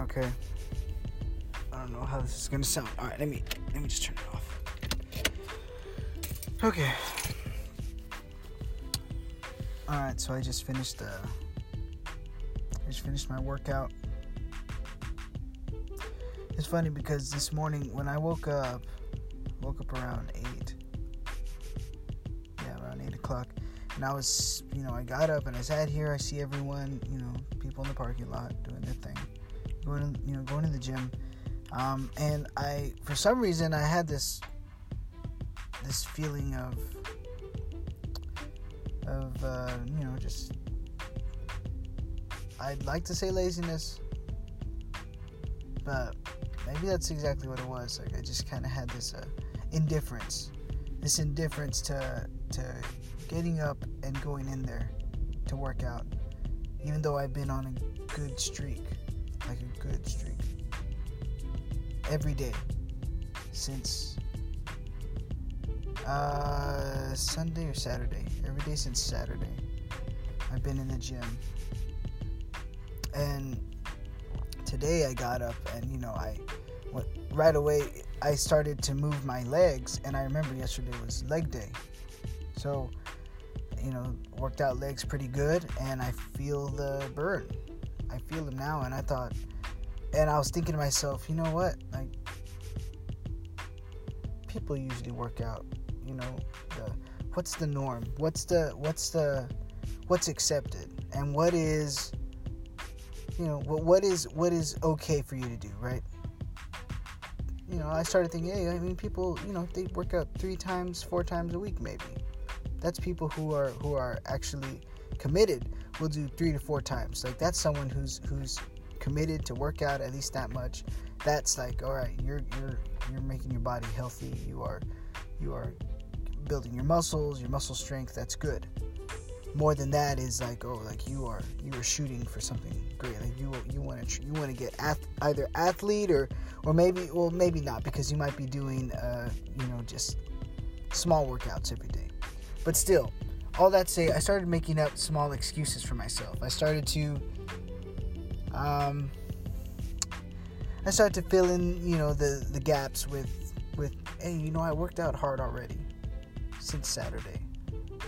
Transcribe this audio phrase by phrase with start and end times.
[0.00, 0.28] Okay.
[1.72, 2.88] I don't know how this is gonna sound.
[2.98, 4.60] All right, let me let me just turn it off.
[6.64, 6.90] Okay.
[9.88, 11.02] All right, so I just finished.
[11.02, 11.06] Uh,
[12.06, 13.92] I just finished my workout.
[16.52, 18.86] It's funny because this morning when I woke up,
[19.62, 20.74] woke up around eight.
[22.62, 23.48] Yeah, around eight o'clock,
[23.96, 26.12] and I was, you know, I got up and I sat here.
[26.12, 28.94] I see everyone, you know, people in the parking lot doing their
[29.98, 31.10] going, to, you know, going to the gym,
[31.72, 34.40] um, and I, for some reason, I had this,
[35.84, 36.74] this feeling of
[39.10, 40.52] of uh, you know just
[42.60, 44.00] I'd like to say laziness,
[45.84, 46.14] but
[46.66, 48.00] maybe that's exactly what it was.
[48.04, 49.24] Like I just kind of had this uh,
[49.72, 50.52] indifference,
[51.00, 52.74] this indifference to to
[53.28, 54.90] getting up and going in there
[55.46, 56.06] to work out,
[56.84, 58.82] even though I've been on a good streak,
[59.48, 60.38] like a good streak,
[62.10, 62.52] every day
[63.52, 64.16] since
[66.06, 68.24] uh, Sunday or Saturday.
[68.46, 69.46] Every day since Saturday.
[70.52, 71.38] I've been in the gym.
[73.14, 73.58] And
[74.64, 76.36] today I got up and, you know, I
[76.92, 78.02] went right away.
[78.22, 80.00] I started to move my legs.
[80.04, 81.70] And I remember yesterday was leg day.
[82.56, 82.90] So,
[83.82, 85.64] you know, worked out legs pretty good.
[85.80, 87.46] And I feel the burn.
[88.12, 88.82] I feel them now.
[88.82, 89.32] And I thought,
[90.14, 91.76] and I was thinking to myself, you know what?
[91.92, 92.08] Like,
[94.48, 95.64] people usually work out
[96.10, 96.36] you know
[96.70, 96.92] the
[97.34, 99.48] what's the norm what's the what's the
[100.08, 102.12] what's accepted and what is
[103.38, 106.02] you know what what is what is okay for you to do right
[107.70, 110.56] you know i started thinking hey i mean people you know they work out three
[110.56, 112.04] times four times a week maybe
[112.80, 114.80] that's people who are who are actually
[115.18, 115.68] committed
[116.00, 118.58] will do three to four times like that's someone who's who's
[118.98, 120.84] committed to work out at least that much
[121.24, 122.78] that's like all right you're you're
[123.12, 124.80] you're making your body healthy you are
[125.40, 125.72] you are
[126.50, 128.66] building your muscles, your muscle strength, that's good.
[129.54, 133.20] More than that is like, oh, like you are you are shooting for something great.
[133.20, 136.28] Like you you want to you want to get ath- either athlete or
[136.64, 139.30] or maybe well maybe not because you might be doing uh,
[139.60, 140.18] you know just
[140.92, 142.08] small workouts every day.
[142.64, 143.12] But still,
[143.58, 146.42] all that say, I started making up small excuses for myself.
[146.42, 147.20] I started to
[148.54, 149.10] um,
[150.86, 154.60] I started to fill in, you know, the the gaps with with hey, you know,
[154.60, 155.78] I worked out hard already
[156.58, 157.40] since Saturday.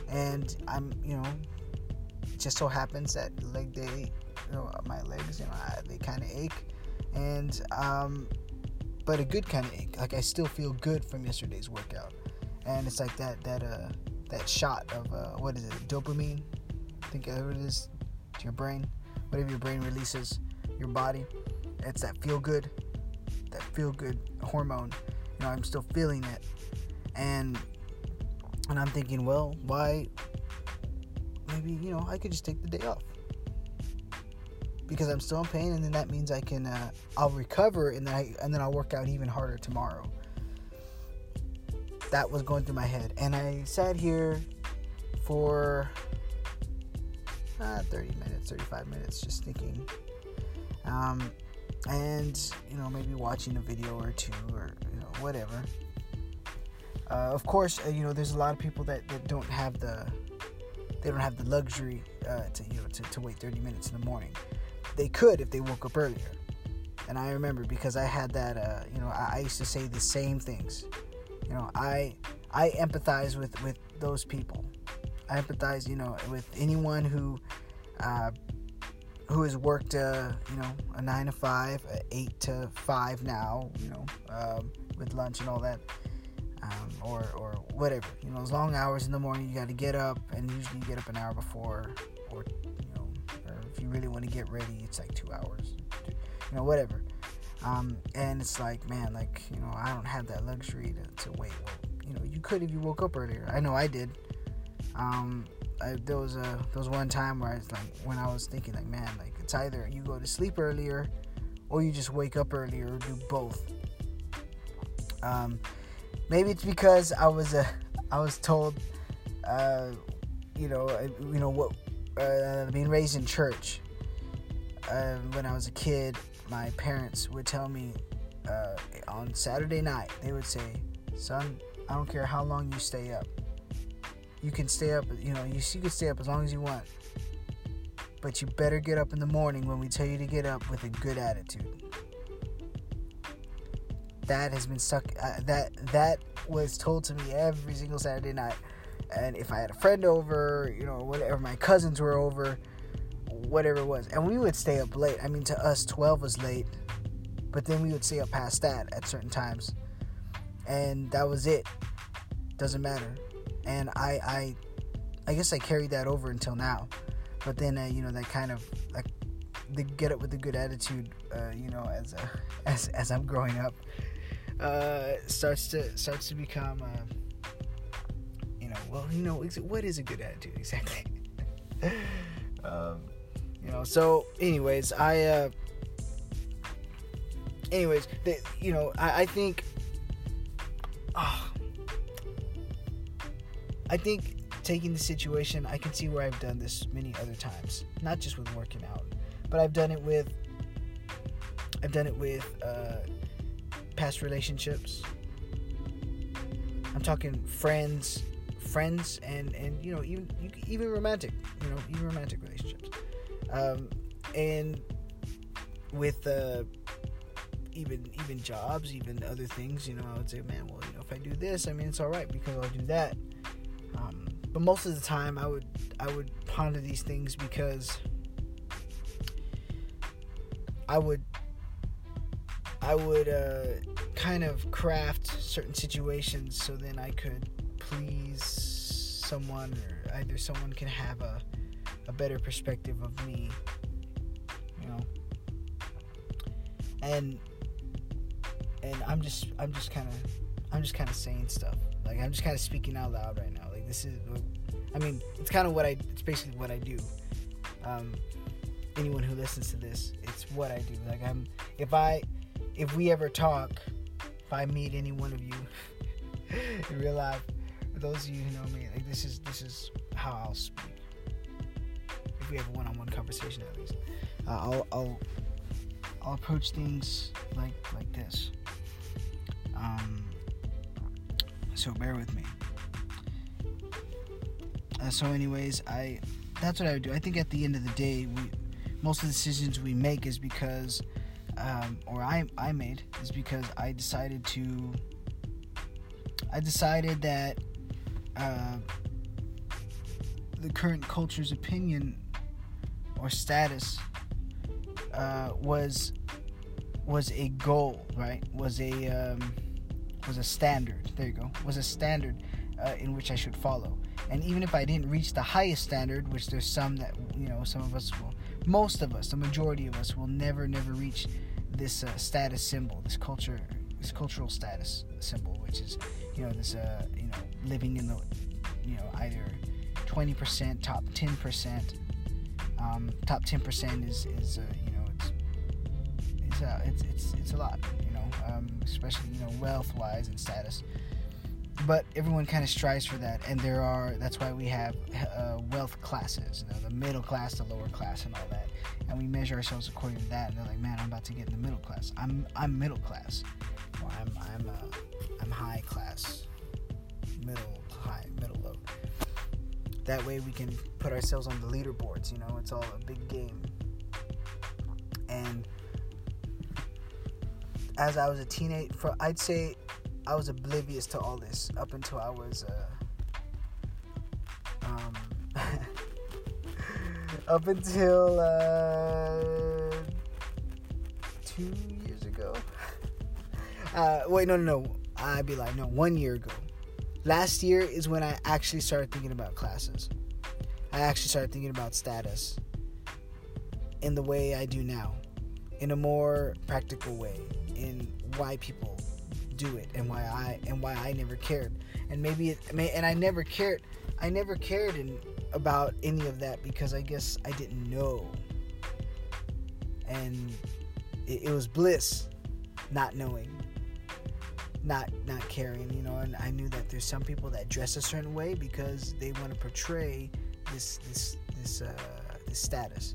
[0.08, 1.28] And I'm, you know,
[2.24, 4.12] it just so happens that leg day,
[4.48, 6.66] you know, my legs, you know, I, they kind of ache.
[7.14, 8.28] And, um,
[9.04, 9.96] but a good kind of ache.
[9.98, 12.12] Like I still feel good from yesterday's workout.
[12.66, 13.88] And it's like that, that, uh,
[14.32, 16.42] that shot of, uh, what is it, dopamine?
[17.02, 17.88] I think it is
[18.38, 18.86] to your brain,
[19.28, 20.40] whatever your brain releases,
[20.78, 21.24] your body.
[21.80, 22.70] It's that feel good,
[23.50, 24.90] that feel good hormone.
[25.38, 26.44] You know, I'm still feeling it.
[27.14, 27.58] And
[28.70, 30.08] and I'm thinking, well, why?
[31.48, 33.02] Maybe, you know, I could just take the day off.
[34.86, 38.06] Because I'm still in pain, and then that means I can, uh, I'll recover, and
[38.06, 40.10] then, I, and then I'll work out even harder tomorrow.
[42.12, 43.12] That was going through my head.
[43.16, 44.40] And I sat here
[45.24, 45.90] for
[47.60, 49.84] uh, 30 minutes, 35 minutes, just thinking.
[50.84, 51.32] Um,
[51.88, 52.38] and,
[52.70, 55.60] you know, maybe watching a video or two or, you know, whatever.
[57.12, 59.78] Uh, of course, uh, you know there's a lot of people that, that don't have
[59.78, 60.06] the
[61.02, 64.00] they don't have the luxury uh, to you know to, to wait 30 minutes in
[64.00, 64.30] the morning.
[64.96, 66.32] They could if they woke up earlier.
[67.08, 69.86] And I remember because I had that uh, you know I, I used to say
[69.86, 70.86] the same things.
[71.46, 72.14] You know I
[72.50, 74.64] I empathize with with those people.
[75.28, 77.38] I empathize you know with anyone who
[78.00, 78.30] uh,
[79.28, 81.80] who has worked uh, you know a nine to five,
[82.10, 85.80] eight to five now, you know, um, with lunch and all that
[86.62, 88.08] um, or or whatever.
[88.22, 90.80] You know, those long hours in the morning, you got to get up, and usually
[90.80, 91.90] you get up an hour before,
[92.30, 93.08] or you know,
[93.46, 95.76] or if you really want to get ready, it's like two hours.
[96.50, 97.02] You know, whatever.
[97.64, 101.32] Um, and it's like, man, like you know, I don't have that luxury to, to
[101.38, 101.52] wait.
[102.06, 103.48] You know, you could if you woke up earlier.
[103.52, 104.10] I know I did.
[104.94, 105.44] Um,
[105.80, 108.46] I, there was a there was one time where I was like, when I was
[108.46, 111.06] thinking, like, man, like it's either you go to sleep earlier,
[111.68, 113.62] or you just wake up earlier, or do both.
[115.22, 115.58] Um,
[116.28, 117.66] maybe it's because I was a,
[118.10, 118.74] I was told,
[119.48, 119.92] uh,
[120.58, 121.74] you know, uh, you know what,
[122.16, 123.80] uh, being raised in church.
[124.90, 126.16] Uh, when I was a kid,
[126.52, 127.94] my parents would tell me
[128.46, 128.76] uh,
[129.08, 130.74] on Saturday night they would say,
[131.16, 131.58] "Son,
[131.88, 133.26] I don't care how long you stay up.
[134.42, 135.06] You can stay up.
[135.18, 136.84] You know, you, you can stay up as long as you want.
[138.20, 140.68] but you better get up in the morning when we tell you to get up
[140.70, 141.82] with a good attitude.
[144.26, 145.04] That has been stuck.
[145.20, 148.54] Uh, that that was told to me every single Saturday night,
[149.14, 152.58] and if I had a friend over, you know, whatever, my cousins were over,
[153.48, 155.16] whatever it was, and we would stay up late.
[155.22, 156.66] I mean, to us, twelve was late,
[157.50, 159.74] but then we would stay up past that at certain times,
[160.68, 161.66] and that was it.
[162.56, 163.14] Doesn't matter,
[163.66, 164.56] and I I
[165.26, 166.88] I guess I carried that over until now.
[167.44, 168.64] But then, uh, you know, that kind of
[168.94, 169.06] like
[169.72, 172.26] the get up with a good attitude, uh, you know, as uh,
[172.66, 173.74] as as I'm growing up,
[174.60, 177.48] uh, starts to starts to become, uh,
[178.60, 181.04] you know, well, you know, what is a good attitude exactly?
[182.64, 183.00] um,
[183.64, 185.50] you know, so anyways, I, uh,
[187.70, 188.08] anyways,
[188.60, 189.64] you know, I, I think,
[191.14, 191.50] oh,
[193.90, 197.84] I think taking the situation, I can see where I've done this many other times.
[198.02, 199.04] Not just with working out,
[199.50, 200.32] but I've done it with
[201.82, 202.98] I've done it with uh,
[203.96, 205.02] past relationships.
[206.94, 208.22] I'm talking friends,
[208.58, 210.28] friends, and and you know even
[210.68, 211.32] even romantic,
[211.62, 212.88] you know even romantic relationships,
[213.52, 213.88] um,
[214.34, 214.80] and
[215.92, 216.64] with uh,
[217.72, 219.88] even even jobs, even other things.
[219.88, 221.88] You know, I would say, man, well, you know, if I do this, I mean,
[221.88, 223.16] it's all right because I'll do that.
[223.96, 225.66] Um, but most of the time I would
[226.00, 227.98] I would ponder these things because
[230.88, 231.22] I would
[232.80, 233.64] I would uh,
[234.14, 237.48] kind of craft certain situations so then I could
[237.78, 238.42] please
[239.24, 241.40] someone or either someone can have a
[242.08, 243.50] a better perspective of me
[244.82, 245.00] you know?
[247.02, 247.38] And
[248.82, 250.14] and I'm just I'm just kind of
[250.72, 251.76] I'm just kind of saying stuff.
[252.04, 253.68] Like I'm just kind of speaking out loud right now.
[253.72, 254.14] Like this is
[254.94, 256.98] I mean it's kind of what I it's basically what I do.
[257.84, 258.12] Um,
[258.96, 260.94] anyone who listens to this it's what I do.
[261.08, 261.46] Like I'm
[261.78, 262.22] if I
[262.74, 263.70] if we ever talk
[264.20, 265.54] if I meet any one of you
[266.90, 267.42] in real life
[267.94, 271.01] those of you who know me like this is this is how I'll speak
[272.52, 273.96] we have a one-on-one conversation at least
[274.46, 275.18] uh, I'll, I'll
[276.22, 278.52] I'll approach things like like this
[279.76, 280.24] um,
[281.74, 282.44] so bear with me
[285.02, 286.20] uh, so, anyways, I
[286.60, 287.12] that's what I would do.
[287.12, 288.50] I think at the end of the day, we
[289.02, 291.02] most of the decisions we make is because,
[291.56, 294.92] um, or I I made is because I decided to.
[296.52, 297.58] I decided that
[298.36, 298.76] uh,
[300.60, 302.21] the current culture's opinion
[303.22, 303.98] or status
[305.14, 306.12] uh, was
[307.06, 308.42] was a goal, right?
[308.52, 309.54] Was a um,
[310.26, 311.10] was a standard.
[311.16, 311.50] There you go.
[311.64, 312.42] Was a standard
[312.82, 313.96] uh, in which I should follow.
[314.30, 317.64] And even if I didn't reach the highest standard, which there's some that you know,
[317.64, 318.34] some of us will,
[318.66, 321.26] most of us, the majority of us, will never, never reach
[321.70, 323.60] this uh, status symbol, this culture,
[324.00, 325.98] this cultural status symbol, which is
[326.34, 328.20] you know this uh, you know living in the
[328.84, 329.44] you know either
[330.06, 332.01] 20% top 10%
[332.82, 335.32] um, top 10% is is uh, you know it's
[336.46, 340.28] it's, uh, it's it's it's a lot you know um, especially you know wealth wise
[340.28, 340.82] and status.
[341.86, 344.94] But everyone kind of strives for that and there are that's why we have
[345.36, 348.68] uh, wealth classes you know, the middle class the lower class and all that.
[349.08, 351.46] And we measure ourselves according to that and they're like man i'm about to get
[351.46, 352.12] in the middle class.
[352.16, 353.42] I'm i'm middle class.
[354.20, 354.96] I'm i'm uh,
[355.40, 356.46] i'm high class
[357.44, 357.81] middle
[360.04, 363.26] that way we can put ourselves on the leaderboards you know it's all a big
[363.28, 363.62] game
[365.28, 365.68] and
[367.98, 369.76] as i was a teenage for i'd say
[370.26, 372.86] I was oblivious to all this up until I was uh,
[374.84, 375.14] um,
[377.48, 379.40] up until uh,
[381.44, 381.72] two
[382.06, 382.54] years ago.
[383.94, 384.96] Uh, wait, no, no, no.
[385.18, 386.50] I'd be like, no, one year ago.
[387.24, 390.08] Last year is when I actually started thinking about classes.
[390.92, 392.56] I actually started thinking about status
[394.02, 395.14] in the way I do now,
[395.78, 397.40] in a more practical way,
[397.76, 398.98] in why people
[399.56, 401.72] do it and why I and why I never cared.
[402.10, 403.82] And maybe it and I never cared
[404.20, 405.18] I never cared in,
[405.52, 408.30] about any of that because I guess I didn't know.
[410.06, 410.52] And
[411.26, 412.28] it, it was bliss
[412.90, 413.48] not knowing.
[414.84, 418.02] Not not caring, you know, and I knew that there's some people that dress a
[418.02, 420.30] certain way because they want to portray
[420.72, 421.92] this this this uh
[422.46, 423.14] this status.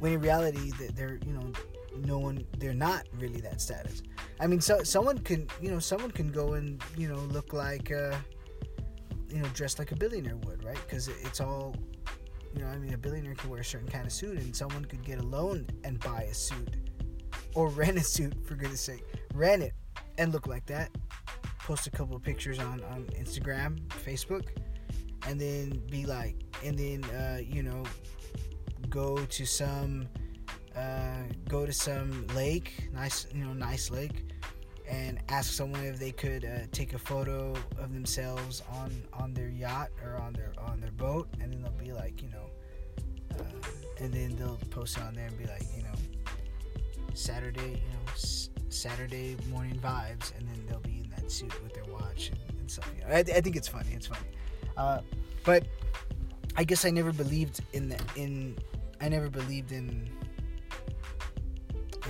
[0.00, 1.52] When in reality that they're, you know,
[1.96, 4.02] no one they're not really that status.
[4.38, 7.90] I mean so someone can you know someone can go and you know look like
[7.90, 8.14] uh
[9.30, 10.78] you know dressed like a billionaire would right?
[10.86, 11.74] Because it's all
[12.54, 14.84] You know, I mean, a billionaire could wear a certain kind of suit, and someone
[14.84, 16.76] could get a loan and buy a suit,
[17.54, 19.72] or rent a suit for goodness sake, rent it
[20.18, 20.90] and look like that.
[21.58, 24.48] Post a couple of pictures on on Instagram, Facebook,
[25.26, 27.82] and then be like, and then uh, you know,
[28.90, 30.06] go to some
[30.76, 34.24] uh, go to some lake, nice you know, nice lake,
[34.88, 39.48] and ask someone if they could uh, take a photo of themselves on on their
[39.48, 42.50] yacht or on their on their boat, and then they'll be like, you know,
[43.38, 43.42] uh,
[44.00, 45.94] and then they'll post it on there and be like, you know,
[47.14, 48.12] Saturday, you know,
[48.74, 52.70] Saturday morning vibes, and then they'll be in that suit with their watch and, and
[52.70, 52.90] stuff.
[52.96, 53.90] You know, I, I think it's funny.
[53.92, 54.28] It's funny,
[54.76, 55.00] uh,
[55.44, 55.64] but
[56.56, 58.56] I guess I never believed in in.
[59.00, 60.08] I never believed in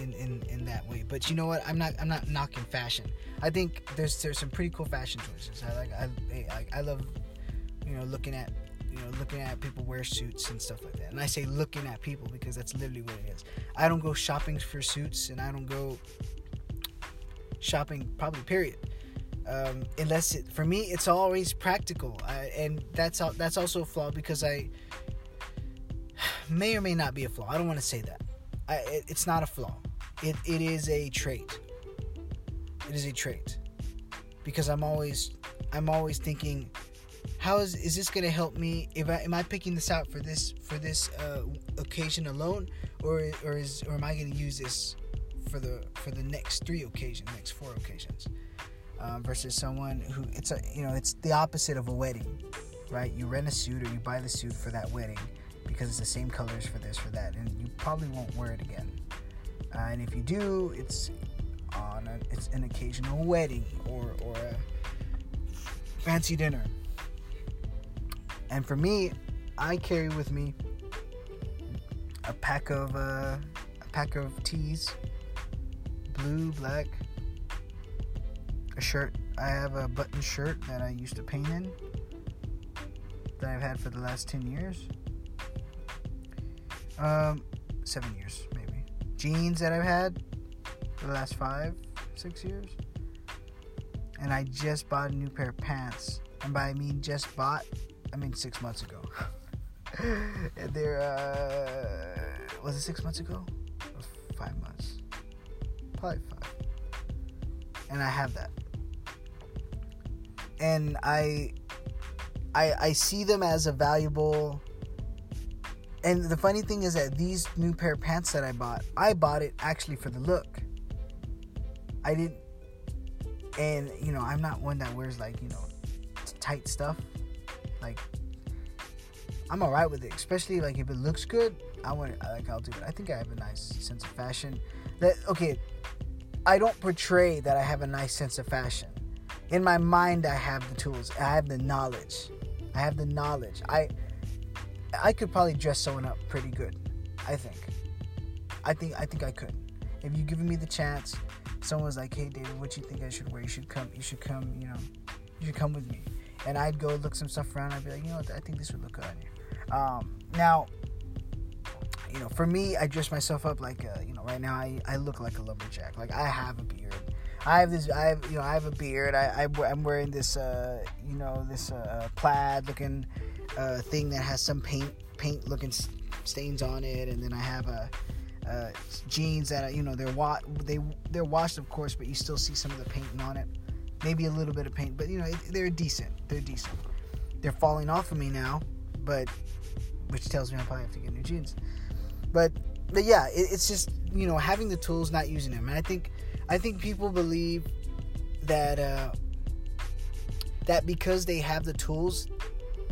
[0.01, 1.05] in, in, in that way.
[1.07, 1.67] But you know what?
[1.67, 3.07] I'm not I'm not knocking fashion.
[3.43, 5.63] I think there's there's some pretty cool fashion choices.
[5.63, 6.09] I like I
[6.51, 7.03] I, I love
[7.87, 8.51] you know looking at
[8.91, 11.11] you know looking at people wear suits and stuff like that.
[11.11, 13.45] And I say looking at people because that's literally what it is.
[13.77, 15.99] I don't go shopping for suits and I don't go
[17.65, 18.77] shopping probably period.
[19.47, 24.11] Um, unless it for me it's always practical I, and that's that's also a flaw
[24.11, 24.71] because I
[26.49, 27.49] may or may not be a flaw.
[27.49, 28.23] I don't want to say that.
[28.69, 29.77] I, it, it's not a flaw.
[30.23, 31.61] It, it is a trait.
[32.89, 33.59] It is a trait
[34.45, 35.33] because I'm always
[35.73, 36.71] I'm always thinking,
[37.39, 38.89] how is is this gonna help me?
[38.95, 41.43] If I am I picking this out for this for this uh,
[41.79, 42.69] occasion alone,
[43.03, 44.97] or or is or am I gonna use this
[45.55, 48.27] for the for the next three occasions, next four occasions,
[48.99, 52.43] um, versus someone who it's a you know it's the opposite of a wedding,
[52.91, 53.13] right?
[53.13, 55.19] You rent a suit or you buy the suit for that wedding
[55.65, 58.63] because it's the same colors for this for that, and you probably won't wear it
[58.63, 58.91] again.
[59.73, 61.13] Uh, and if you do, it's
[61.73, 64.57] on a, it's an occasional wedding or or a
[66.01, 66.65] fancy dinner.
[68.51, 69.13] And for me,
[69.57, 70.53] I carry with me
[72.25, 74.93] a pack of uh, a pack of tees,
[76.25, 76.87] blue, black,
[78.77, 79.15] a shirt.
[79.39, 81.71] I have a button shirt that I used to paint in
[83.41, 84.89] that I've had for the last ten years.
[86.99, 87.43] Um,
[87.85, 88.85] seven years maybe.
[89.17, 90.23] Jeans that I've had
[90.97, 91.75] for the last five,
[92.15, 92.71] six years.
[94.21, 96.21] And I just bought a new pair of pants.
[96.43, 97.67] And by I mean just bought,
[98.15, 99.03] I mean six months ago.
[100.57, 103.45] and they're, uh, was it six months ago?
[106.05, 106.29] Five months.
[106.29, 107.91] Probably five.
[107.91, 108.51] And I have that.
[110.61, 111.53] And I,
[112.55, 114.61] I, I see them as a valuable
[116.05, 119.15] and the funny thing is that these new pair of pants that I bought, I
[119.15, 120.59] bought it actually for the look.
[122.05, 122.37] I didn't,
[123.59, 125.67] and you know, I'm not one that wears like you know,
[126.41, 126.99] tight stuff.
[127.81, 127.99] Like,
[129.49, 131.57] I'm alright with it, especially like if it looks good.
[131.83, 132.85] I want it, like I'll do it.
[132.87, 134.61] I think I have a nice sense of fashion.
[135.01, 135.59] That okay,
[136.47, 138.89] I don't portray that I have a nice sense of fashion.
[139.49, 141.11] In my mind, I have the tools.
[141.19, 142.31] I have the knowledge.
[142.75, 143.63] I have the knowledge.
[143.69, 143.89] I
[145.03, 146.77] I could probably dress someone up pretty good.
[147.27, 147.57] I think.
[148.65, 149.55] I think I think I could.
[150.03, 151.17] If you given me the chance,
[151.63, 153.43] someone was like, "Hey, David, what you think I should wear?
[153.43, 153.89] You should come.
[153.95, 154.55] You should come.
[154.59, 154.77] You know,
[155.41, 156.05] you should come with me."
[156.47, 157.73] And I'd go look some stuff around.
[157.73, 158.31] I'd be like, "You know what?
[158.31, 160.67] I think this would look good on you." Um, now,
[162.13, 164.97] you know, for me, I dress myself up like, uh, you right now I, I
[164.97, 165.99] look like a lumberjack.
[165.99, 166.95] Like I have a beard.
[167.47, 167.91] I have this.
[167.91, 169.15] I have you know I have a beard.
[169.15, 173.07] I, I am wearing this uh you know this uh, plaid looking
[173.59, 175.73] uh, thing that has some paint paint looking
[176.25, 177.91] stains on it, and then I have a.
[178.47, 178.71] Uh,
[179.09, 180.79] jeans that are, you know they're wa- they
[181.11, 183.47] they're washed of course but you still see some of the painting on it
[184.05, 186.77] maybe a little bit of paint but you know they're decent they're decent
[187.41, 188.61] they're falling off of me now
[189.03, 189.31] but
[190.09, 191.57] which tells me I probably have to get new jeans
[192.35, 192.53] but
[192.93, 195.83] but yeah it, it's just you know having the tools not using them and I
[195.83, 196.11] think
[196.49, 197.67] I think people believe
[198.43, 199.13] that uh,
[200.67, 202.29] that because they have the tools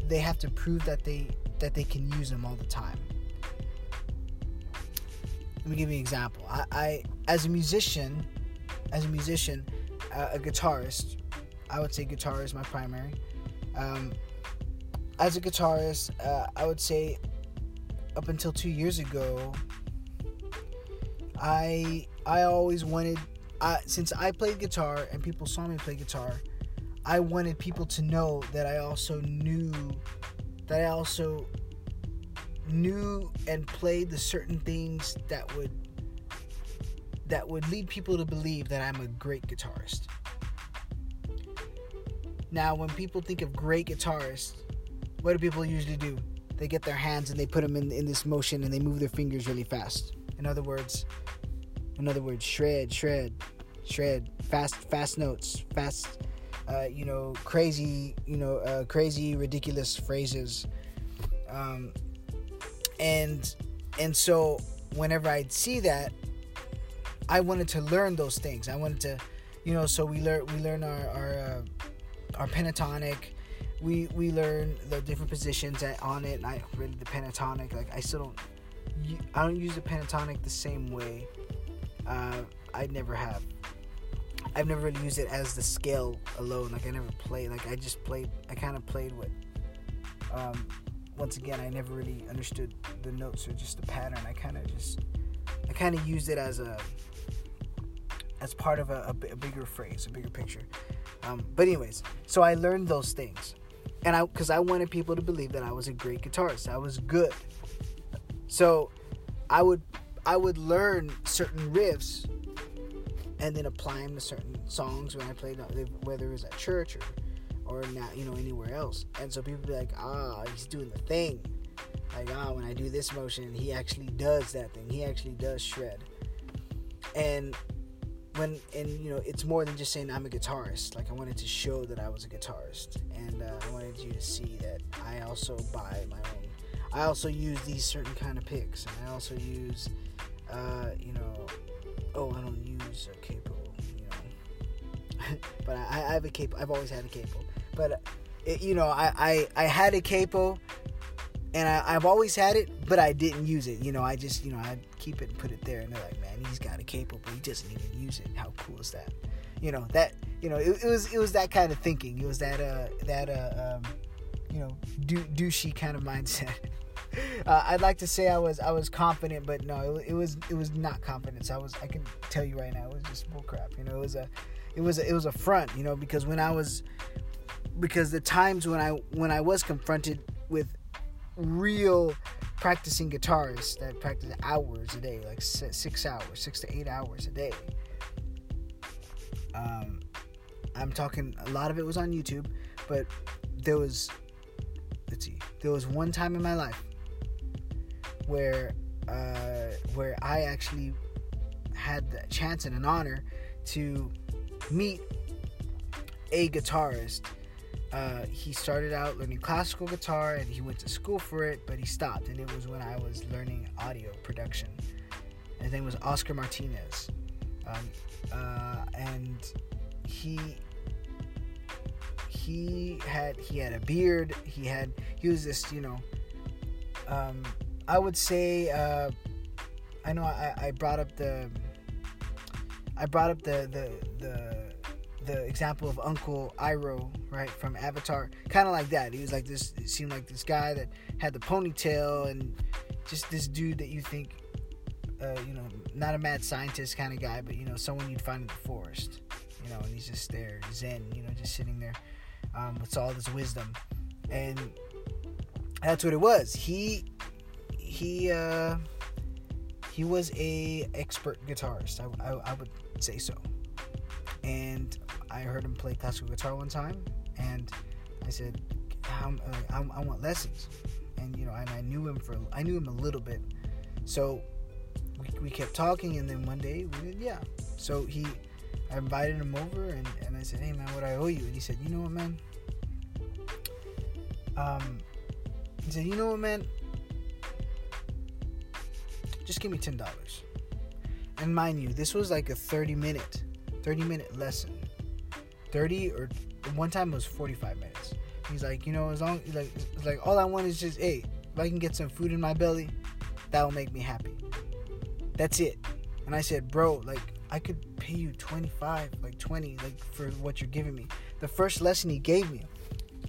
[0.08, 2.98] they have to prove that they that they can use them all the time.
[5.58, 6.44] Let me give you an example.
[6.48, 8.26] I, I as a musician,
[8.92, 9.64] as a musician,
[10.14, 11.18] uh, a guitarist,
[11.70, 13.14] I would say guitar is my primary.
[13.76, 14.12] Um,
[15.18, 17.18] as a guitarist, uh, I would say
[18.16, 19.52] up until two years ago,
[21.42, 23.18] I I always wanted,
[23.86, 26.40] since I played guitar and people saw me play guitar,
[27.04, 29.72] I wanted people to know that I also knew
[30.68, 31.46] that I also
[32.68, 35.70] knew and played the certain things that would
[37.26, 40.06] that would lead people to believe that I'm a great guitarist.
[42.50, 44.54] Now, when people think of great guitarists,
[45.22, 46.18] what do people usually do?
[46.62, 49.00] they get their hands and they put them in, in this motion and they move
[49.00, 50.14] their fingers really fast.
[50.38, 51.06] In other words,
[52.02, 53.32] in other words, shred, shred,
[53.84, 56.18] shred, fast, fast notes, fast,
[56.68, 60.66] uh, you know, crazy, you know, uh, crazy, ridiculous phrases.
[61.48, 61.92] Um,
[62.98, 63.54] and
[64.00, 64.58] and so
[64.96, 66.12] whenever I'd see that,
[67.28, 68.68] I wanted to learn those things.
[68.68, 69.18] I wanted to,
[69.62, 71.62] you know, so we learn we learn our our, uh,
[72.34, 73.34] our pentatonic.
[73.80, 76.34] We we learn the different positions on it.
[76.38, 77.72] And I really the pentatonic.
[77.72, 78.38] Like I still don't.
[79.34, 81.28] I don't use the pentatonic the same way.
[82.06, 82.42] Uh,
[82.74, 83.42] I never have.
[84.54, 86.72] I've never really used it as the scale alone.
[86.72, 87.50] Like I never played.
[87.50, 88.30] Like I just played.
[88.50, 89.30] I kind of played with.
[90.32, 90.66] Um,
[91.16, 94.20] once again, I never really understood the notes or just the pattern.
[94.26, 95.00] I kind of just.
[95.68, 96.76] I kind of used it as a.
[98.40, 100.62] As part of a, a, a bigger phrase, a bigger picture.
[101.22, 103.54] Um, but anyways, so I learned those things,
[104.04, 106.68] and I because I wanted people to believe that I was a great guitarist.
[106.68, 107.32] I was good.
[108.48, 108.90] So,
[109.48, 109.80] I would
[110.24, 112.28] I would learn certain riffs
[113.40, 115.58] and then apply them to certain songs when I played,
[116.04, 116.96] whether it was at church
[117.66, 119.04] or, or not, you know, anywhere else.
[119.20, 121.40] And so people be like, ah, he's doing the thing.
[122.16, 124.88] Like, ah, when I do this motion, he actually does that thing.
[124.88, 126.04] He actually does shred.
[127.16, 127.56] And
[128.36, 130.94] when, and you know, it's more than just saying I'm a guitarist.
[130.94, 132.98] Like, I wanted to show that I was a guitarist.
[133.16, 136.48] And uh, I wanted you to see that I also buy my own.
[136.92, 138.86] I also use these certain kind of picks.
[138.86, 139.88] And I also use,
[140.52, 141.46] uh, you know,
[142.14, 143.54] oh, I don't use a capo,
[143.96, 145.36] you know.
[145.66, 146.56] but I, I have a capo.
[146.58, 147.40] I've always had a capo.
[147.74, 148.00] But
[148.44, 150.58] it, you know, I, I, I had a capo,
[151.54, 153.82] and I, I've always had it, but I didn't use it.
[153.82, 156.02] You know, I just, you know, I keep it and put it there, and they're
[156.02, 158.28] like, man, he's got a capo, but he doesn't even use it.
[158.34, 159.12] How cool is that?
[159.60, 160.14] You know that.
[160.40, 162.18] You know, it, it was it was that kind of thinking.
[162.18, 163.82] It was that uh that uh um,
[164.52, 166.54] you know, do douchey kind of mindset.
[167.46, 170.36] uh, I'd like to say I was I was confident, but no, it, it, was
[170.48, 171.50] it was not confidence.
[171.50, 173.76] I was I can tell you right now, it was just bullcrap.
[173.76, 174.28] You know, it was a
[174.74, 175.70] it was a, it was a front.
[175.76, 176.82] You know, because when I was
[177.80, 180.76] because the times when I when I was confronted with
[181.36, 182.14] real
[182.56, 187.30] practicing guitarists that practice hours a day, like six hours, six to eight hours a
[187.30, 187.52] day.
[189.54, 190.00] Um,
[190.74, 192.46] I'm talking a lot of it was on YouTube,
[192.88, 193.06] but
[193.58, 194.08] there was
[195.10, 196.82] let's see, there was one time in my life
[198.26, 198.72] where
[199.08, 200.94] uh, where I actually
[201.74, 203.24] had the chance and an honor
[203.66, 204.10] to
[204.70, 205.00] meet
[206.30, 207.22] a guitarist.
[207.92, 211.78] Uh, he started out learning classical guitar and he went to school for it, but
[211.78, 212.28] he stopped.
[212.28, 214.68] And it was when I was learning audio production.
[215.60, 217.08] His name was Oscar Martinez,
[217.66, 217.88] um,
[218.32, 219.52] uh, and
[220.06, 220.40] he
[222.28, 224.34] he had he had a beard.
[224.44, 225.98] He had he was this you know
[227.06, 227.42] um,
[227.92, 229.10] I would say uh,
[230.06, 231.50] I know I, I brought up the
[232.96, 234.72] I brought up the the the
[235.26, 239.12] the example of Uncle Iroh, right, from Avatar, kind of like that.
[239.12, 239.74] He was like this.
[239.76, 242.54] It seemed like this guy that had the ponytail and
[243.06, 244.36] just this dude that you think,
[245.20, 248.22] uh, you know, not a mad scientist kind of guy, but you know, someone you'd
[248.22, 249.20] find in the forest,
[249.62, 251.94] you know, and he's just there, zen, you know, just sitting there
[252.56, 253.70] um, with all this wisdom,
[254.30, 254.58] and
[255.82, 256.54] that's what it was.
[256.54, 257.11] He
[257.92, 258.76] he uh,
[259.92, 262.00] he was a expert guitarist.
[262.00, 263.34] I, I, I would say so.
[264.42, 264.96] And
[265.30, 267.04] I heard him play classical guitar one time,
[267.36, 267.70] and
[268.26, 268.60] I said,
[269.04, 269.32] I,
[269.70, 270.68] I, I want lessons.
[271.18, 273.42] And you know, and I knew him for I knew him a little bit,
[274.06, 274.40] so
[275.20, 276.16] we, we kept talking.
[276.16, 277.38] And then one day, we yeah.
[277.76, 278.26] So he,
[278.90, 281.44] I invited him over, and, and I said, Hey man, what I owe you?
[281.44, 282.40] And he said, You know what, man.
[284.56, 284.98] Um,
[285.84, 286.66] he said, You know what, man
[289.44, 290.42] just give me ten dollars.
[291.38, 293.42] And mind you, this was like a 30 minute,
[293.82, 294.78] 30 minute lesson.
[295.72, 296.28] 30 or
[296.74, 298.14] one time it was 45 minutes.
[298.50, 299.70] He's like, you know, as long like
[300.04, 302.54] like all I want is just, hey, if I can get some food in my
[302.54, 302.90] belly,
[303.50, 304.36] that will make me happy.
[305.36, 305.78] That's it.
[306.26, 310.60] And I said, bro, like I could pay you 25, like 20, like for what
[310.60, 311.06] you're giving me.
[311.40, 312.62] The first lesson he gave me,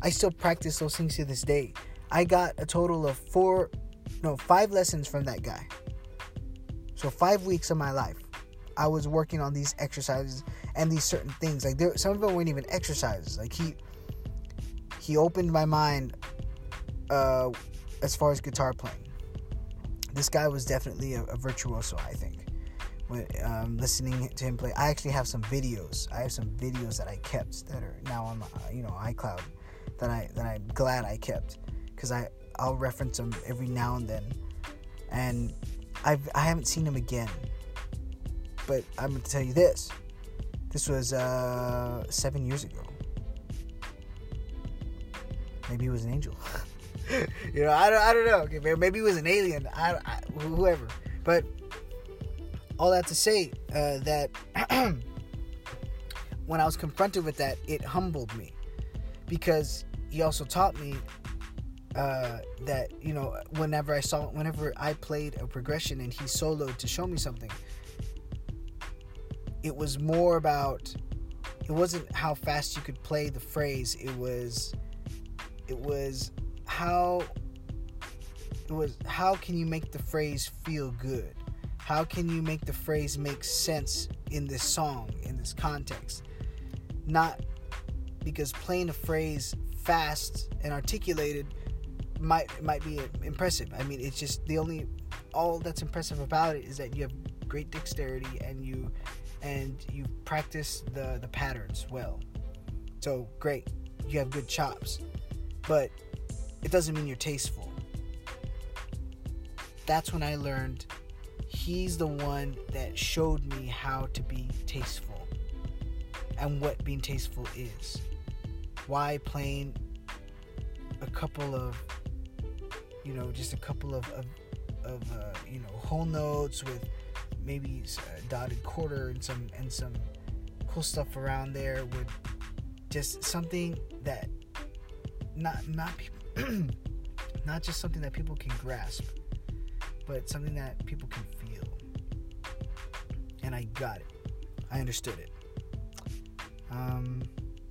[0.02, 1.73] I still practice those things to this day.
[2.12, 3.71] I got a total of four,
[4.21, 5.67] no, five lessons from that guy.
[7.04, 8.16] So five weeks of my life,
[8.78, 10.42] I was working on these exercises
[10.78, 11.66] and these certain things.
[11.66, 13.38] Like there, some of them weren't even exercises.
[13.38, 13.76] Like he,
[15.02, 16.16] he opened my mind
[17.10, 17.50] uh,
[18.02, 19.06] as far as guitar playing.
[20.13, 22.38] This guy was definitely a, a virtuoso, I think.
[23.10, 26.10] When um, listening to him play, I actually have some videos.
[26.10, 28.42] I have some videos that I kept that are now on,
[28.74, 29.42] you know, iCloud
[30.00, 34.08] that I that I'm glad I kept because I I'll reference them every now and
[34.08, 34.24] then,
[35.12, 35.54] and
[36.04, 37.30] I've I haven't seen him again.
[38.68, 39.89] But I'm gonna tell you this:
[40.70, 42.82] this was uh, seven years ago.
[45.70, 46.36] Maybe he was an angel.
[47.54, 48.39] you know, I don't, I don't know.
[48.42, 49.68] Okay, maybe he was an alien.
[49.74, 50.88] I, I whoever.
[51.24, 51.46] But
[52.78, 54.30] all that to say uh, that
[56.46, 58.54] when I was confronted with that, it humbled me
[59.28, 60.96] because he also taught me
[61.96, 66.78] uh, that you know whenever I saw whenever I played a progression and he soloed
[66.78, 67.52] to show me something,
[69.62, 70.94] it was more about
[71.66, 73.96] it wasn't how fast you could play the phrase.
[74.00, 74.74] It was
[75.68, 76.32] it was
[76.66, 77.24] how
[78.68, 81.36] it was how can you make the phrase feel good?
[81.78, 86.24] How can you make the phrase make sense in this song, in this context?
[87.06, 87.42] Not
[88.24, 89.54] because playing a phrase
[89.84, 91.54] fast and articulated
[92.24, 93.70] might might be impressive.
[93.78, 94.88] I mean, it's just the only
[95.34, 97.14] all that's impressive about it is that you have
[97.48, 98.92] great dexterity and you
[99.42, 102.20] and you practice the the patterns well.
[103.02, 103.68] So great,
[104.08, 105.00] you have good chops,
[105.68, 105.92] but
[106.64, 107.72] it doesn't mean you're tasteful.
[109.86, 110.86] That's when I learned
[111.48, 115.28] he's the one that showed me how to be tasteful
[116.38, 118.02] and what being tasteful is.
[118.88, 119.76] Why playing
[121.02, 121.78] a couple of,
[123.04, 124.26] you know, just a couple of, of,
[124.84, 126.89] of uh, you know, whole notes with
[127.46, 127.84] maybe
[128.18, 129.94] a dotted quarter and some and some
[130.68, 132.08] cool stuff around there with
[132.89, 134.30] just something that
[135.36, 135.92] not not
[137.46, 139.04] not just something that people can grasp,
[140.08, 141.63] but something that people can feel.
[143.44, 144.12] And I got it.
[144.72, 145.32] I understood it.
[146.72, 147.24] Um,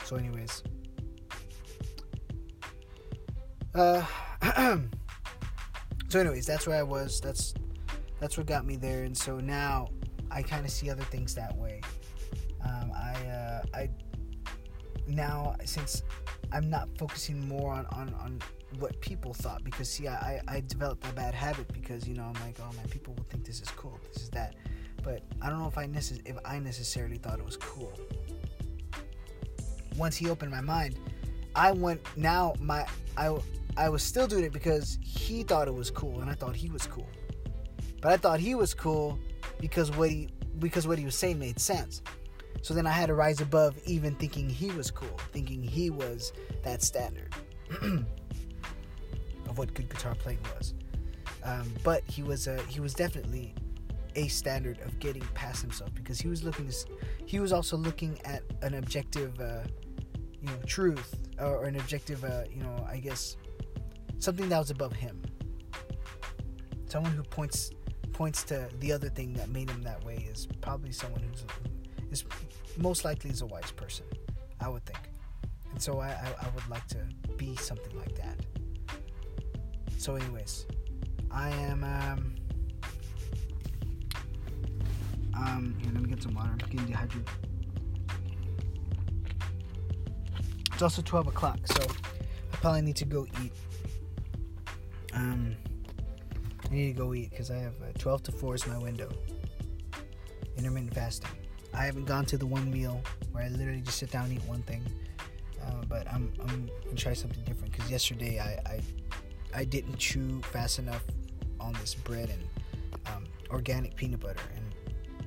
[0.05, 0.63] so, anyways,
[3.75, 4.05] uh,
[6.13, 7.23] so anyways, that's where I was.
[7.23, 7.55] That's
[8.21, 9.05] that's what got me there.
[9.05, 9.89] And so now
[10.31, 11.81] I kind of see other things that way.
[12.63, 13.89] Um, I uh, I
[15.07, 16.03] now since
[16.53, 18.41] I'm not focusing more on, on, on
[18.79, 22.41] what people thought because see I, I developed a bad habit because you know I'm
[22.45, 24.55] like oh man people will think this is cool this is that
[25.03, 27.93] but I don't know if I necess- if I necessarily thought it was cool
[29.97, 30.99] once he opened my mind
[31.55, 33.37] I went now my I
[33.77, 36.71] I was still doing it because he thought it was cool and I thought he
[36.71, 37.09] was cool
[38.01, 39.19] but I thought he was cool
[39.61, 42.03] because what he because what he was saying made sense
[42.61, 46.33] so then I had to rise above even thinking he was cool thinking he was
[46.63, 47.35] that standard
[49.53, 50.75] of what good guitar playing was.
[51.45, 53.55] Um, but he was uh, he was definitely
[54.15, 56.75] a standard of getting past himself because he was looking to
[57.25, 59.63] he was also looking at an objective uh,
[60.41, 63.37] you know truth or an objective uh, you know I guess
[64.23, 65.21] something that was above him.
[66.87, 67.71] Someone who points
[68.13, 71.45] points to the other thing that made him that way is probably someone who's
[72.11, 72.25] is
[72.77, 74.07] most likely is a wise person,
[74.61, 75.01] I would think.
[75.73, 76.99] And so I, I, I would like to
[77.37, 78.39] be something like that.
[79.99, 80.67] So, anyways,
[81.31, 81.83] I am.
[81.85, 82.35] Um,
[85.35, 86.51] um, here, let me get some water.
[86.51, 87.29] I'm getting dehydrated.
[90.73, 93.53] It's also 12 o'clock, so I probably need to go eat.
[95.15, 95.57] Um,
[96.65, 99.11] I need to go eat because I have uh, 12 to 4 is my window.
[100.57, 101.31] Intermittent fasting.
[101.75, 103.01] I haven't gone to the one meal
[103.33, 104.83] where I literally just sit down and eat one thing.
[105.65, 108.81] Uh, but I'm, I'm gonna try something different because yesterday I, I
[109.55, 111.03] I didn't chew fast enough
[111.61, 114.41] on this bread and um, organic peanut butter.
[114.55, 114.65] And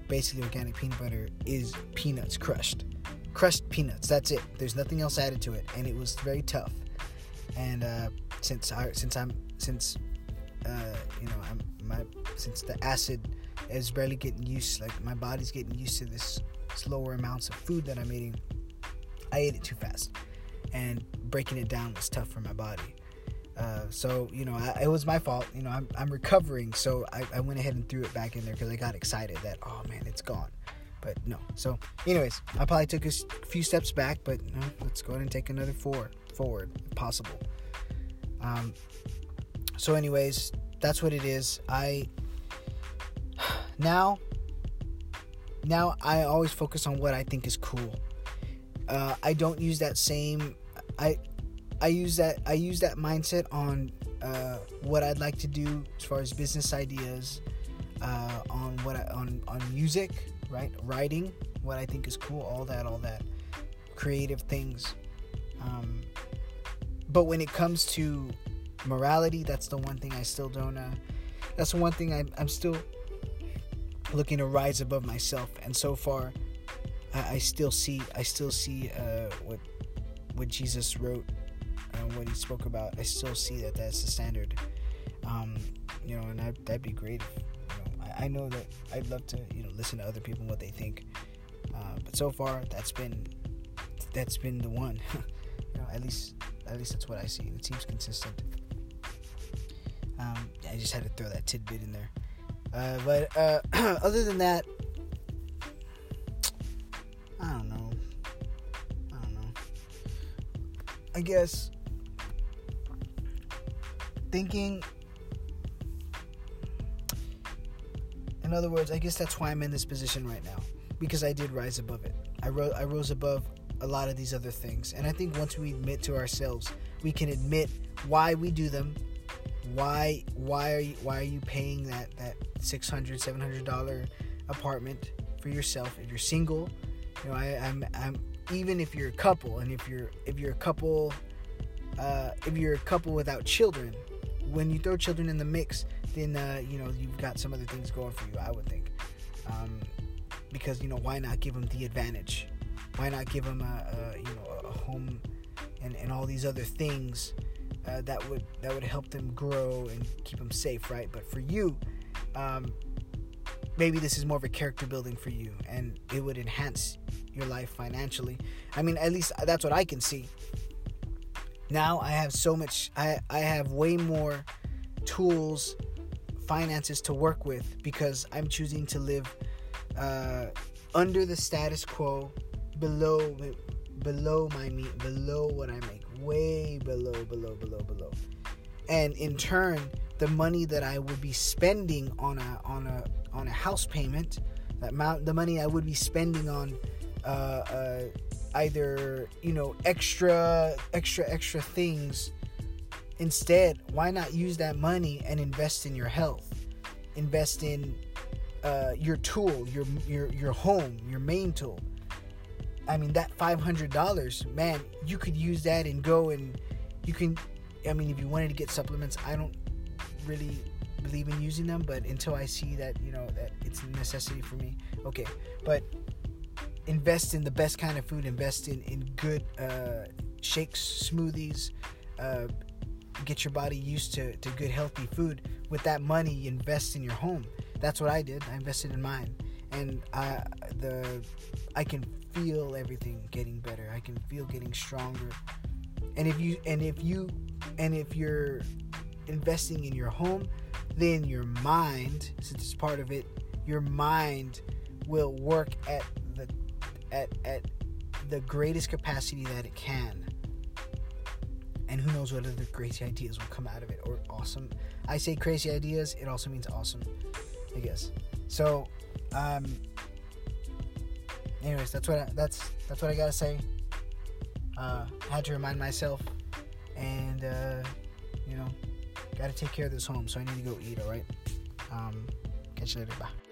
[0.08, 2.86] basically, organic peanut butter is peanuts crushed,
[3.34, 4.08] crushed peanuts.
[4.08, 4.42] That's it.
[4.58, 6.74] There's nothing else added to it, and it was very tough.
[7.56, 8.10] And uh,
[8.42, 9.98] since I since I'm since
[10.66, 12.04] uh, you know I'm my
[12.36, 13.36] since the acid
[13.70, 16.40] is barely getting used, like my body's getting used to this
[16.76, 18.36] slower amounts of food that I'm eating.
[19.32, 20.16] I ate it too fast,
[20.74, 22.96] and breaking it down was tough for my body.
[23.58, 25.48] Uh, so you know, I, it was my fault.
[25.54, 28.44] You know, I'm, I'm recovering, so I, I went ahead and threw it back in
[28.44, 30.50] there because I got excited that oh man, it's gone.
[31.02, 31.38] But no.
[31.54, 34.40] So, anyways, I probably took a few steps back, but
[34.82, 37.40] let's go ahead and take another four forward, if possible.
[38.42, 38.74] Um.
[39.78, 41.60] So, anyways, that's what it is.
[41.70, 42.08] I
[43.80, 44.18] now
[45.64, 47.94] now I always focus on what I think is cool.
[48.88, 50.56] Uh, I don't use that same
[51.00, 51.18] I
[51.82, 56.04] I use that I use that mindset on uh, what I'd like to do as
[56.06, 57.42] far as business ideas,
[58.02, 60.12] uh, on what I, on on music,
[60.50, 60.72] right?
[60.84, 63.24] Writing, what I think is cool, all that, all that,
[63.96, 64.96] creative things.
[65.62, 66.02] Um,
[67.10, 68.30] but when it comes to
[68.86, 69.44] morality.
[69.44, 70.78] That's the one thing I still don't.
[70.78, 70.92] Uh,
[71.56, 72.78] that's the one thing I, I'm still
[74.14, 75.52] looking to rise above myself.
[75.64, 76.34] And so far,
[77.14, 78.02] I, I still see.
[78.16, 79.60] I still see uh, what
[80.36, 81.26] what Jesus wrote
[81.94, 82.98] and what he spoke about.
[83.00, 84.60] I still see that that's the standard.
[85.26, 85.56] Um,
[86.06, 87.22] you know, and I, that'd be great.
[87.22, 90.20] If, you know, I, I, know that I'd love to, you know, listen to other
[90.20, 91.06] people and what they think.
[91.74, 93.26] Uh, but so far, that's been
[94.14, 95.00] that's been the one.
[95.14, 96.36] you know, at least
[96.68, 97.52] at least that's what I see.
[97.56, 98.42] It seems consistent.
[100.20, 102.10] Um, I just had to throw that tidbit in there.
[102.74, 103.60] Uh, but uh,
[104.04, 104.66] other than that,
[107.42, 107.92] I don't know.
[109.14, 109.50] I don't know.
[111.16, 111.72] I guess
[114.32, 114.84] thinking.
[118.44, 120.58] In other words, I guess that's why I'm in this position right now
[121.00, 122.14] because I did rise above it.
[122.44, 123.44] I rose, I rose above
[123.82, 124.94] a lot of these other things.
[124.94, 127.70] And I think once we admit to ourselves, we can admit
[128.08, 128.94] why we do them.
[129.74, 134.06] Why why are you why are you paying that that 600 700 dollar
[134.50, 136.70] apartment for yourself if you're single?
[137.24, 138.18] You know, I, I'm I'm
[138.52, 141.14] even if you're a couple and if you're if you're a couple
[141.98, 143.96] uh, if you're a couple without children,
[144.52, 147.66] when you throw children in the mix, then uh, you know you've got some other
[147.66, 148.38] things going for you.
[148.40, 148.92] I would think,
[149.48, 149.80] um,
[150.52, 152.48] because you know why not give them the advantage?
[152.98, 155.20] Why not give them a, a you know a home
[155.82, 157.34] and, and all these other things
[157.88, 161.10] uh, that would that would help them grow and keep them safe, right?
[161.12, 161.78] But for you,
[162.36, 162.74] um,
[163.78, 166.98] maybe this is more of a character building for you, and it would enhance
[167.34, 168.38] your life financially.
[168.76, 170.28] I mean, at least that's what I can see.
[171.70, 172.92] Now I have so much.
[172.96, 174.46] I I have way more
[175.06, 175.76] tools,
[176.48, 179.36] finances to work with because I'm choosing to live
[179.98, 180.48] uh,
[180.94, 182.32] under the status quo
[182.80, 183.36] below
[184.00, 188.12] below my meat, below what I make, way below, below, below, below.
[188.90, 189.80] And in turn,
[190.18, 194.40] the money that I would be spending on a on a on a house payment,
[194.80, 196.78] that amount, the money I would be spending on
[197.24, 198.02] uh, uh,
[198.56, 202.32] either you know extra, extra, extra things.
[203.20, 206.54] Instead, why not use that money and invest in your health?
[207.16, 207.96] Invest in
[208.64, 211.80] uh, your tool, your your your home, your main tool
[212.88, 216.60] I mean, that $500, man, you could use that and go and
[217.06, 217.38] you can,
[217.88, 219.56] I mean, if you wanted to get supplements, I don't
[220.26, 220.64] really
[221.02, 224.42] believe in using them, but until I see that, you know, that it's a necessity
[224.42, 225.26] for me, okay.
[225.64, 225.84] But
[226.88, 230.06] invest in the best kind of food, invest in, in good uh,
[230.42, 231.72] shakes, smoothies,
[232.20, 232.48] uh,
[233.24, 235.50] get your body used to, to good, healthy food.
[235.70, 237.46] With that money, invest in your home.
[237.80, 238.44] That's what I did.
[238.52, 239.36] I invested in mine.
[239.72, 240.44] And I,
[240.78, 241.24] the,
[241.76, 243.92] I can feel everything getting better.
[243.94, 245.30] I can feel getting stronger.
[246.18, 247.30] And if you and if you
[247.80, 248.62] and if you're
[249.28, 250.48] investing in your home,
[250.98, 253.26] then your mind, since it's part of it,
[253.66, 254.62] your mind
[255.08, 256.04] will work at
[256.36, 256.48] the
[257.12, 257.64] at at
[258.30, 260.28] the greatest capacity that it can.
[261.88, 264.70] And who knows what other crazy ideas will come out of it or awesome.
[265.08, 267.02] I say crazy ideas, it also means awesome,
[267.76, 268.12] I guess.
[268.48, 268.88] So,
[269.34, 269.66] um,
[271.66, 273.58] anyways, that's what I, that's that's what I gotta say.
[274.78, 276.22] Uh, I had to remind myself,
[276.96, 277.84] and uh,
[278.48, 278.68] you know,
[279.38, 280.28] gotta take care of this home.
[280.28, 281.00] So I need to go eat.
[281.02, 281.26] All right.
[281.92, 282.26] Um,
[282.76, 283.14] catch you later.
[283.20, 283.45] Bye.